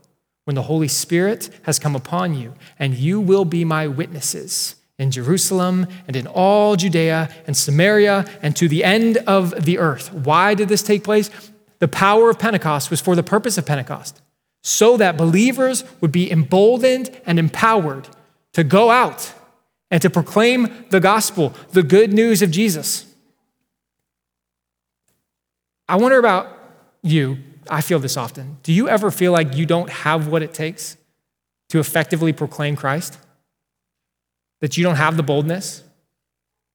[0.45, 5.11] when the Holy Spirit has come upon you, and you will be my witnesses in
[5.11, 10.13] Jerusalem and in all Judea and Samaria and to the end of the earth.
[10.13, 11.31] Why did this take place?
[11.79, 14.21] The power of Pentecost was for the purpose of Pentecost,
[14.63, 18.09] so that believers would be emboldened and empowered
[18.53, 19.33] to go out
[19.91, 23.07] and to proclaim the gospel, the good news of Jesus.
[25.89, 26.57] I wonder about
[27.03, 27.39] you.
[27.69, 28.59] I feel this often.
[28.63, 30.97] Do you ever feel like you don't have what it takes
[31.71, 33.19] to effectively proclaim Christ?
[34.61, 35.83] That you don't have the boldness?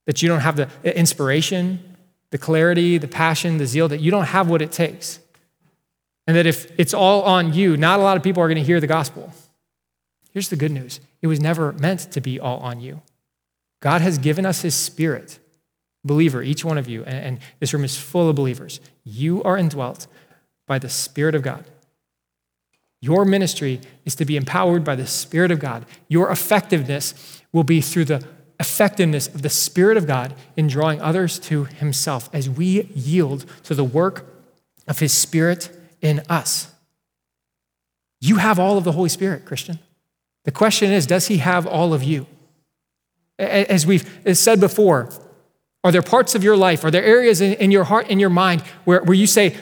[0.06, 1.98] That you don't have the inspiration,
[2.32, 5.19] the clarity, the passion, the zeal, that you don't have what it takes?
[6.28, 8.64] And that if it's all on you, not a lot of people are going to
[8.64, 9.32] hear the gospel.
[10.32, 13.02] Here's the good news it was never meant to be all on you.
[13.80, 15.40] God has given us his spirit.
[16.06, 18.80] Believer, each one of you, and, this room is full of believers.
[19.04, 20.06] You are indwelt
[20.68, 21.66] by the Spirit of God.
[23.02, 25.86] Your ministry is to be empowered by the Spirit of God.
[26.08, 28.26] Your effectiveness will be through the
[28.60, 33.74] effectiveness of the Spirit of God in drawing others to Himself as we yield to
[33.74, 34.26] the work
[34.88, 35.75] of His Spirit
[36.06, 36.72] in us.
[38.22, 39.80] You have all of the Holy Spirit, Christian.
[40.46, 42.28] The question is, does he have all of you?
[43.38, 45.10] As we've said before,
[45.84, 48.62] are there parts of your life, are there areas in, your heart, in your mind,
[48.86, 49.56] where, where you say,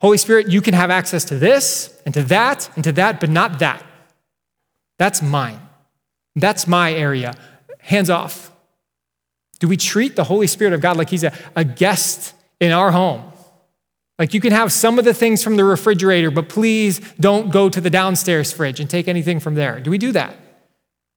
[0.00, 3.30] Holy Spirit, you can have access to this and to that and to that, but
[3.30, 3.84] not that?
[4.98, 5.60] That's mine.
[6.34, 7.34] That's my area.
[7.80, 8.50] Hands off.
[9.60, 12.90] Do we treat the Holy Spirit of God like he's a, a guest in our
[12.90, 13.31] home?
[14.22, 17.68] Like you can have some of the things from the refrigerator, but please don't go
[17.68, 19.80] to the downstairs fridge and take anything from there.
[19.80, 20.36] Do we do that?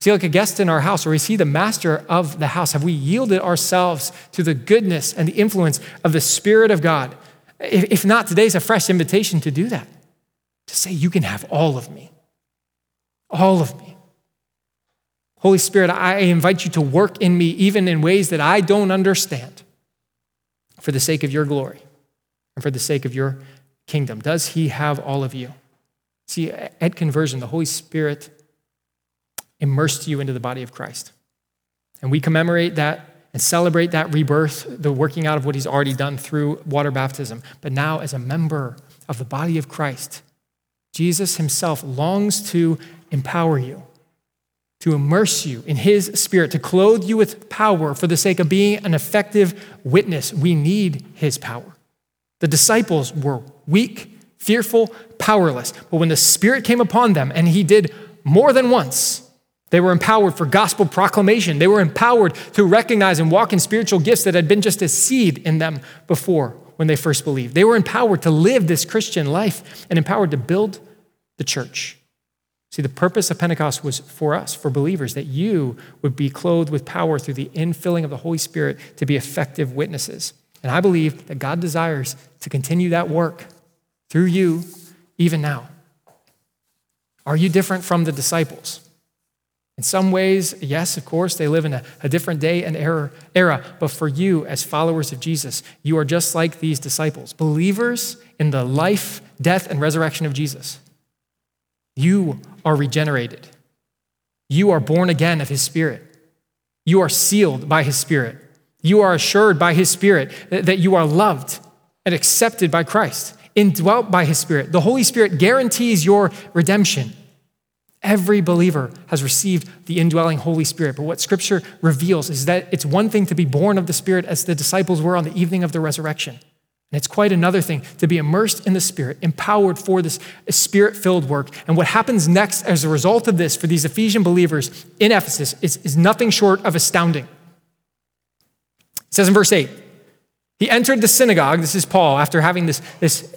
[0.02, 2.72] he like a guest in our house, or we see the master of the house?
[2.72, 7.16] Have we yielded ourselves to the goodness and the influence of the Spirit of God?
[7.60, 9.86] If not, today's a fresh invitation to do that.
[10.66, 12.10] To say, You can have all of me.
[13.30, 13.96] All of me.
[15.38, 18.90] Holy Spirit, I invite you to work in me, even in ways that I don't
[18.90, 19.62] understand,
[20.80, 21.82] for the sake of your glory
[22.56, 23.38] and for the sake of your
[23.86, 24.20] kingdom?
[24.20, 25.54] Does he have all of you?
[26.26, 28.30] See, at conversion, the Holy Spirit
[29.60, 31.12] immersed you into the body of Christ.
[32.02, 35.94] And we commemorate that and celebrate that rebirth, the working out of what he's already
[35.94, 37.42] done through water baptism.
[37.60, 38.76] But now, as a member
[39.08, 40.22] of the body of Christ,
[40.92, 42.78] Jesus himself longs to
[43.10, 43.82] empower you,
[44.80, 48.48] to immerse you in his spirit, to clothe you with power for the sake of
[48.48, 50.32] being an effective witness.
[50.32, 51.75] We need his power.
[52.40, 55.72] The disciples were weak, fearful, powerless.
[55.90, 57.94] But when the Spirit came upon them, and He did
[58.24, 59.22] more than once,
[59.70, 61.58] they were empowered for gospel proclamation.
[61.58, 64.88] They were empowered to recognize and walk in spiritual gifts that had been just a
[64.88, 67.54] seed in them before when they first believed.
[67.54, 70.78] They were empowered to live this Christian life and empowered to build
[71.38, 71.98] the church.
[72.70, 76.70] See, the purpose of Pentecost was for us, for believers, that you would be clothed
[76.70, 80.34] with power through the infilling of the Holy Spirit to be effective witnesses.
[80.62, 83.46] And I believe that God desires to continue that work
[84.08, 84.64] through you
[85.18, 85.68] even now.
[87.24, 88.88] Are you different from the disciples?
[89.76, 93.10] In some ways, yes, of course, they live in a, a different day and era,
[93.34, 98.16] era, but for you, as followers of Jesus, you are just like these disciples, believers
[98.38, 100.80] in the life, death, and resurrection of Jesus.
[101.94, 103.48] You are regenerated.
[104.48, 106.02] You are born again of his spirit.
[106.86, 108.38] You are sealed by his spirit.
[108.86, 111.58] You are assured by His Spirit that you are loved
[112.04, 114.70] and accepted by Christ, indwelt by His Spirit.
[114.70, 117.12] The Holy Spirit guarantees your redemption.
[118.00, 120.94] Every believer has received the indwelling Holy Spirit.
[120.94, 124.24] But what Scripture reveals is that it's one thing to be born of the Spirit
[124.24, 126.34] as the disciples were on the evening of the resurrection.
[126.34, 130.96] And it's quite another thing to be immersed in the Spirit, empowered for this Spirit
[130.96, 131.48] filled work.
[131.66, 135.56] And what happens next as a result of this for these Ephesian believers in Ephesus
[135.60, 137.26] is, is nothing short of astounding.
[139.08, 139.68] It says in verse 8,
[140.58, 143.34] he entered the synagogue, this is Paul, after having this, this,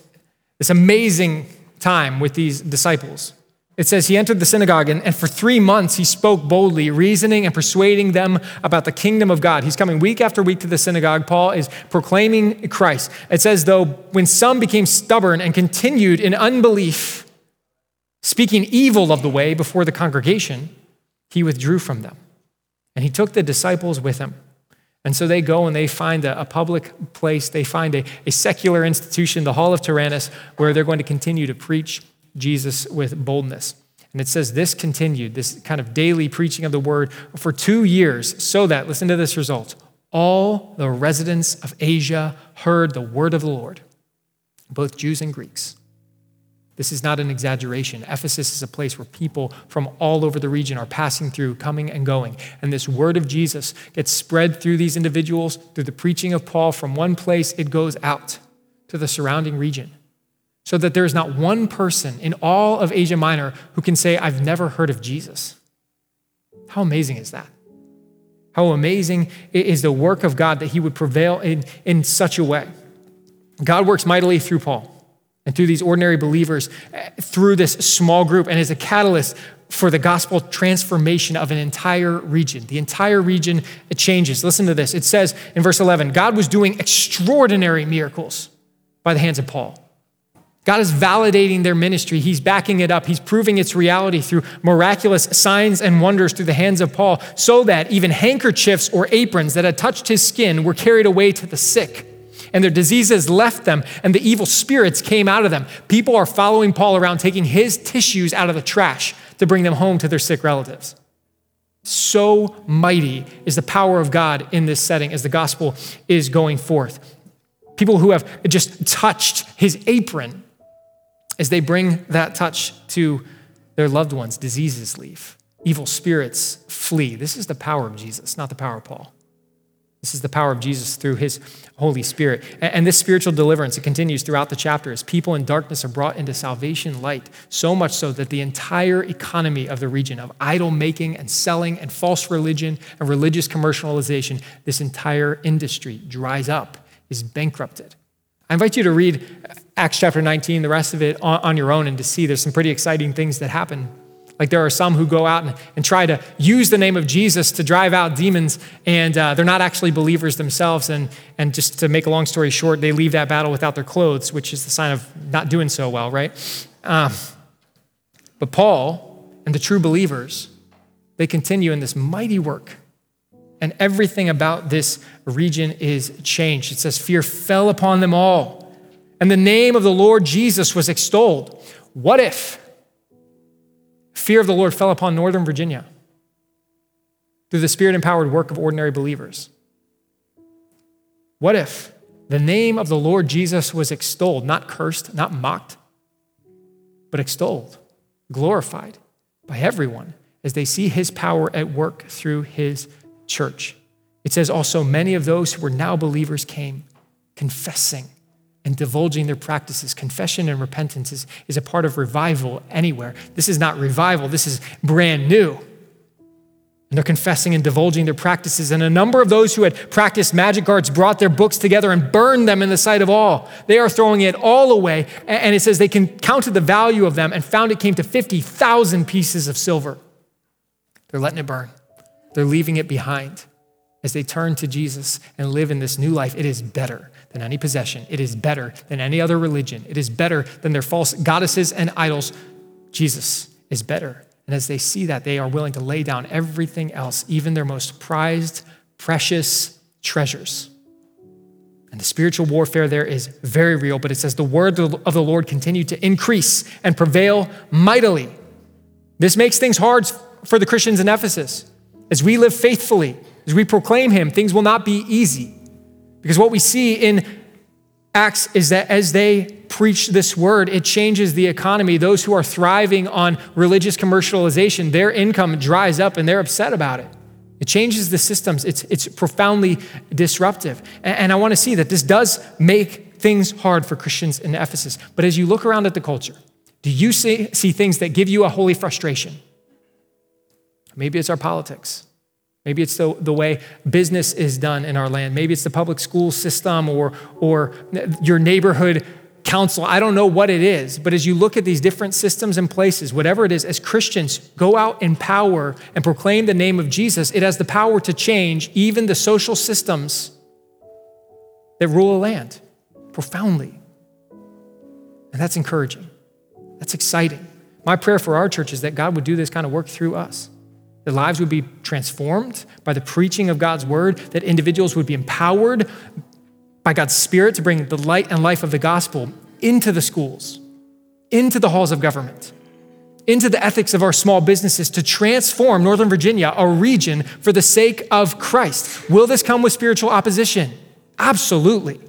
[0.58, 1.48] this amazing
[1.80, 3.34] time with these disciples.
[3.80, 7.46] It says he entered the synagogue, and, and, for three months he spoke boldly, reasoning
[7.46, 9.64] and persuading them about the kingdom of God.
[9.64, 11.26] He's coming week after week to the synagogue.
[11.28, 13.10] Paul is proclaiming Christ.
[13.30, 17.26] It says, though, when some became stubborn and continued in unbelief,
[18.22, 20.76] speaking evil of the way before the congregation,
[21.30, 22.18] he withdrew from them.
[22.98, 24.34] And he took the disciples with him.
[25.06, 28.32] And so they go and they find a, a public place, they find a, a
[28.32, 32.02] secular institution, the Hall of Tyrannus, where they're going to continue to preach
[32.36, 33.76] Jesus with boldness.
[34.12, 37.84] And it says this continued, this kind of daily preaching of the word for two
[37.84, 39.76] years, so that, listen to this result,
[40.12, 43.82] all the residents of Asia heard the word of the Lord,
[44.70, 45.78] both Jews and Greeks.
[46.80, 48.04] This is not an exaggeration.
[48.04, 51.92] Ephesus is a place where people from all over the region are passing through, coming
[51.92, 52.38] and going.
[52.62, 56.72] And this word of Jesus gets spread through these individuals, through the preaching of Paul.
[56.72, 58.39] From one place, it goes out
[58.88, 59.92] to the surrounding region
[60.63, 64.18] so that there is not one person in all of Asia Minor who can say,
[64.18, 65.60] I've never heard of Jesus.
[66.70, 67.48] How amazing is that?
[68.54, 72.44] How amazing is the work of God that he would prevail in, in such a
[72.46, 72.70] way.
[73.62, 74.96] God works mightily through Paul
[75.50, 79.36] and through these ordinary believers, eh, through this small group, and as a catalyst
[79.68, 82.68] for the gospel transformation of an entire region.
[82.68, 83.64] The entire region
[83.96, 84.44] changes.
[84.44, 84.94] Listen to this.
[84.94, 88.50] It says in verse 11 God was doing extraordinary miracles
[89.02, 89.84] by the hands of Paul.
[90.66, 92.20] God is validating their ministry.
[92.20, 93.08] He's backing it up.
[93.08, 97.64] He's proving its reality through miraculous signs and wonders through the hands of Paul, so
[97.64, 101.58] that even handkerchiefs or aprons that had touched his skin were carried away to the
[101.58, 102.09] sick.
[102.54, 105.66] And their diseases left them, and the evil spirits came out of them.
[105.88, 109.74] People are following Paul around, taking his tissues out of the trash to bring them
[109.74, 110.96] home to their sick relatives.
[111.84, 115.76] So mighty is the power of God in this setting as the gospel
[116.08, 117.16] is going forth.
[117.78, 120.44] People who have just touched his apron
[121.40, 123.26] as they bring that touch to
[123.76, 127.16] their loved ones, diseases leave, evil spirits flee.
[127.16, 129.14] This is the power of Jesus, not the power of Paul.
[130.02, 131.42] This is the power of Jesus through his
[131.76, 132.44] Holy Spirit.
[132.62, 136.16] And this spiritual deliverance, it continues throughout the chapter as People in darkness are brought
[136.16, 140.72] into salvation light, so much so that the entire economy of the region of idol
[140.72, 146.78] making and selling and false religion and religious commercialization, this entire industry dries up,
[147.10, 147.96] is bankrupted.
[148.50, 149.26] I invite you to read
[149.76, 152.42] Acts chapter 19, the rest of it on, on, your own, and to see there's
[152.42, 153.90] some pretty exciting things that happen.
[154.39, 157.06] Like there are some who go out and, and try to use the name of
[157.06, 160.89] Jesus to drive out demons, and uh, they're not actually believers themselves.
[160.89, 163.84] And, and just to make a long story short, they leave that battle without their
[163.84, 166.32] clothes, which is the sign of not doing so well, right?
[166.86, 167.12] Um,
[168.39, 170.47] but Paul and the true believers,
[171.17, 172.78] they continue in this mighty work
[173.62, 176.71] and everything about this region is changed.
[176.71, 178.73] It says, Fear fell upon them all,
[179.19, 181.62] and the name of the Lord Jesus was extolled.
[181.93, 182.59] What if
[184.30, 185.86] fear of the Lord fell upon Northern Virginia
[187.50, 189.50] through the spirit empowered work of ordinary believers?
[191.39, 191.92] What if
[192.28, 195.78] the name of the Lord Jesus was extolled, not cursed, not mocked,
[197.10, 197.80] but extolled,
[198.32, 199.00] glorified
[199.48, 200.13] by everyone
[200.44, 202.88] as they see his power at work through his
[203.26, 203.76] church.
[204.24, 206.84] It says also, many of those who were now believers came
[207.36, 208.06] confessing
[208.65, 209.93] and divulging their practices.
[209.93, 213.13] Confession and repentance is, is a part of revival anywhere.
[213.36, 215.58] This is not revival, this is brand new.
[216.89, 218.72] And they're confessing and divulging their practices.
[218.72, 222.12] And a number of those who had practiced magic arts brought their books together and
[222.12, 223.48] burned them in the sight of all.
[223.67, 225.06] They are throwing it all away.
[225.28, 229.06] And it says they counted the value of them and found it came to 50,000
[229.06, 230.00] pieces of silver.
[231.10, 231.69] They're letting it burn.
[232.34, 233.45] They're leaving it behind
[234.04, 236.36] as they turn to Jesus and live in this new life.
[236.36, 240.10] It is better than any possession, it is better than any other religion, it is
[240.10, 242.34] better than their false goddesses and idols.
[242.92, 244.26] Jesus is better.
[244.48, 247.65] And as they see that, they are willing to lay down everything else, even their
[247.65, 248.65] most prized,
[248.98, 250.72] precious treasures.
[251.92, 255.22] And the spiritual warfare there is very real, but it says the word of the
[255.22, 258.30] Lord continued to increase and prevail mightily.
[259.20, 260.08] This makes things hard
[260.46, 261.70] for the Christians in Ephesus.
[262.10, 265.59] As we live faithfully, as we proclaim Him, things will not be easy.
[266.22, 267.26] Because what we see in
[268.13, 271.98] Acts is that as they preach this word, it changes the economy.
[271.98, 277.00] Those who are thriving on religious commercialization, their income dries up and they're upset about
[277.00, 277.08] it.
[277.60, 279.78] It changes the systems, it's, it's profoundly
[280.13, 280.82] disruptive.
[281.04, 284.56] And, and I want to see that this does make things hard for Christians in
[284.56, 284.98] Ephesus.
[285.15, 286.36] But as you look around at the culture,
[286.82, 289.36] do you see, see things that give you a holy frustration?
[290.96, 292.08] Maybe it's our politics.
[292.66, 295.34] Maybe it's the, the way business is done in our land.
[295.34, 297.74] Maybe it's the public school system or, or
[298.22, 299.06] your neighborhood
[299.44, 299.86] council.
[299.86, 302.70] I don't know what it is, but as you look at these different systems and
[302.70, 306.90] places, whatever it is, as Christians, go out in power and proclaim the name of
[306.90, 307.32] Jesus.
[307.32, 310.32] It has the power to change even the social systems
[311.80, 312.60] that rule a land
[313.14, 313.74] profoundly.
[315.32, 316.10] And that's encouraging.
[316.80, 317.48] That's exciting.
[317.86, 320.16] My prayer for our church is that God would do this kind of work through
[320.16, 320.50] us.
[321.06, 325.13] Their lives would be transformed by the preaching of God's word, that individuals would be
[325.13, 325.89] empowered
[326.83, 329.31] by God's Spirit to bring the light and life of the gospel
[329.62, 330.60] into the schools,
[331.31, 332.52] into the halls of government,
[333.27, 337.62] into the ethics of our small businesses to transform Northern Virginia, a region, for the
[337.62, 339.10] sake of Christ.
[339.10, 340.71] Will this come with spiritual opposition?
[341.17, 342.00] Absolutely.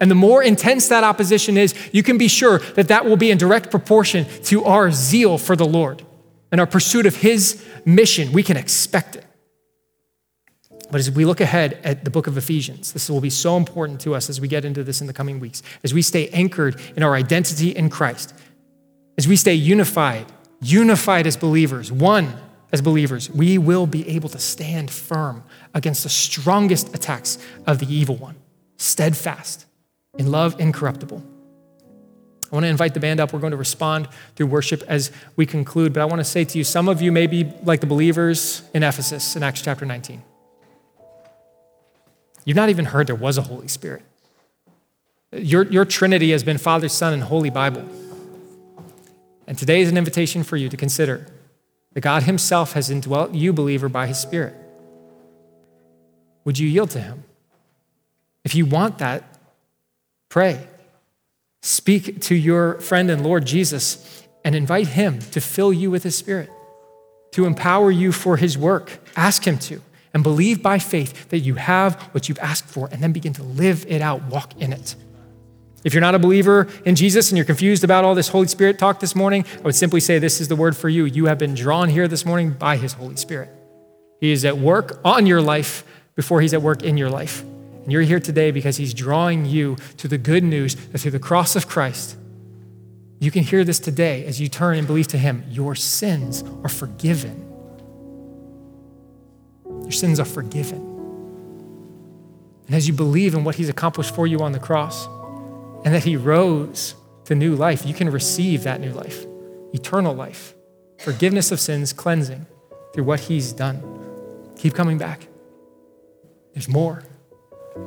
[0.00, 3.30] And the more intense that opposition is, you can be sure that that will be
[3.30, 6.05] in direct proportion to our zeal for the Lord
[6.50, 8.32] and our pursuit of His mission.
[8.32, 9.24] We can expect it.
[10.90, 14.00] But as we look ahead at the book of Ephesians, this will be so important
[14.02, 16.80] to us as we get into this in the coming weeks, as we stay anchored
[16.96, 18.34] in our identity in Christ,
[19.18, 20.26] as we stay unified,
[20.60, 22.34] unified as believers, one
[22.72, 25.42] as believers, we will be able to stand firm
[25.74, 28.36] against the strongest attacks of the evil one,
[28.76, 29.66] steadfast
[30.18, 31.22] in love incorruptible.
[32.50, 33.32] I want to invite the band up.
[33.32, 35.92] We're going to respond through worship as we conclude.
[35.92, 38.62] But I want to say to you, some of you may be like the believers
[38.72, 40.22] in Ephesus in Acts chapter 19.
[42.44, 44.02] You've not even heard there was a Holy Spirit.
[45.32, 47.84] Your, your Trinity has been Father, Son, and Holy Bible.
[49.48, 51.26] And today is an invitation for you to consider
[51.94, 54.54] that God Himself has indwelt you, believer, by His Spirit.
[56.44, 57.24] Would you yield to Him?
[58.44, 59.24] If you want that,
[60.28, 60.68] pray.
[61.66, 66.14] Speak to your friend and Lord Jesus and invite Him to fill you with His
[66.14, 66.48] Spirit,
[67.32, 69.00] to empower you for His work.
[69.16, 69.82] Ask Him to
[70.14, 73.42] and believe by faith that you have what you've asked for, and then begin to
[73.42, 74.94] live it out, walk in it.
[75.82, 78.78] If you're not a believer in Jesus and you're confused about all this Holy Spirit
[78.78, 81.04] talk this morning, I would simply say this is the word for you.
[81.04, 83.50] You have been drawn here this morning by His Holy Spirit.
[84.20, 85.82] He is at work on your life
[86.14, 87.42] before He's at work in your life.
[87.86, 91.20] And you're here today because He's drawing you to the good news that through the
[91.20, 92.16] cross of Christ,
[93.20, 95.44] you can hear this today as you turn and believe to Him.
[95.48, 97.48] Your sins are forgiven.
[99.64, 100.82] Your sins are forgiven.
[102.66, 105.06] And as you believe in what he's accomplished for you on the cross
[105.84, 109.24] and that he rose to new life, you can receive that new life,
[109.72, 110.56] eternal life,
[110.98, 112.46] forgiveness of sins, cleansing
[112.92, 113.80] through what he's done.
[114.56, 115.28] Keep coming back.
[116.52, 117.04] There's more.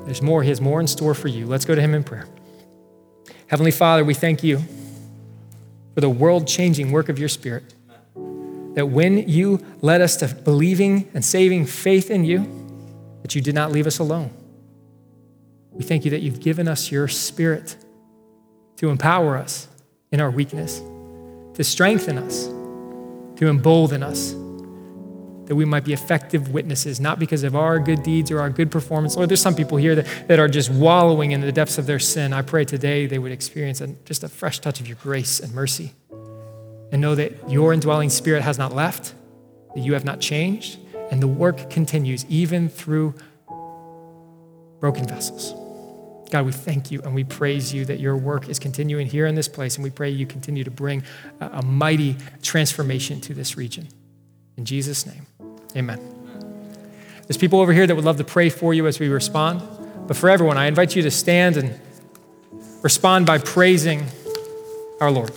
[0.05, 0.43] There's more.
[0.43, 1.45] He has more in store for you.
[1.45, 2.27] Let's go to him in prayer.
[3.47, 4.63] Heavenly Father, we thank you
[5.93, 7.73] for the world changing work of your Spirit
[8.75, 12.47] that when you led us to believing and saving faith in you,
[13.23, 14.31] that you did not leave us alone.
[15.71, 17.75] We thank you that you've given us your spirit
[18.77, 19.67] to empower us
[20.11, 20.81] in our weakness,
[21.55, 22.47] to strengthen us,
[23.37, 24.33] to embolden us,
[25.49, 28.69] that we might be effective witnesses, not because of our good deeds or our good
[28.69, 29.15] performance.
[29.15, 31.97] Lord, there's some people here that, that are just wallowing in the depths of their
[31.97, 32.33] sin.
[32.33, 35.51] I pray today they would experience a, just a fresh touch of your grace and
[35.51, 35.93] mercy
[36.91, 39.15] and know that your indwelling spirit has not left,
[39.73, 40.77] that you have not changed,
[41.09, 43.15] and the work continues even through
[44.79, 45.55] broken vessels.
[46.29, 49.33] God, we thank you and we praise you that your work is continuing here in
[49.33, 51.01] this place, and we pray you continue to bring
[51.39, 53.87] a, a mighty transformation to this region.
[54.57, 55.25] In Jesus' name,
[55.75, 55.99] amen.
[57.27, 59.61] There's people over here that would love to pray for you as we respond,
[60.07, 61.79] but for everyone, I invite you to stand and
[62.81, 64.05] respond by praising
[64.99, 65.31] our Lord.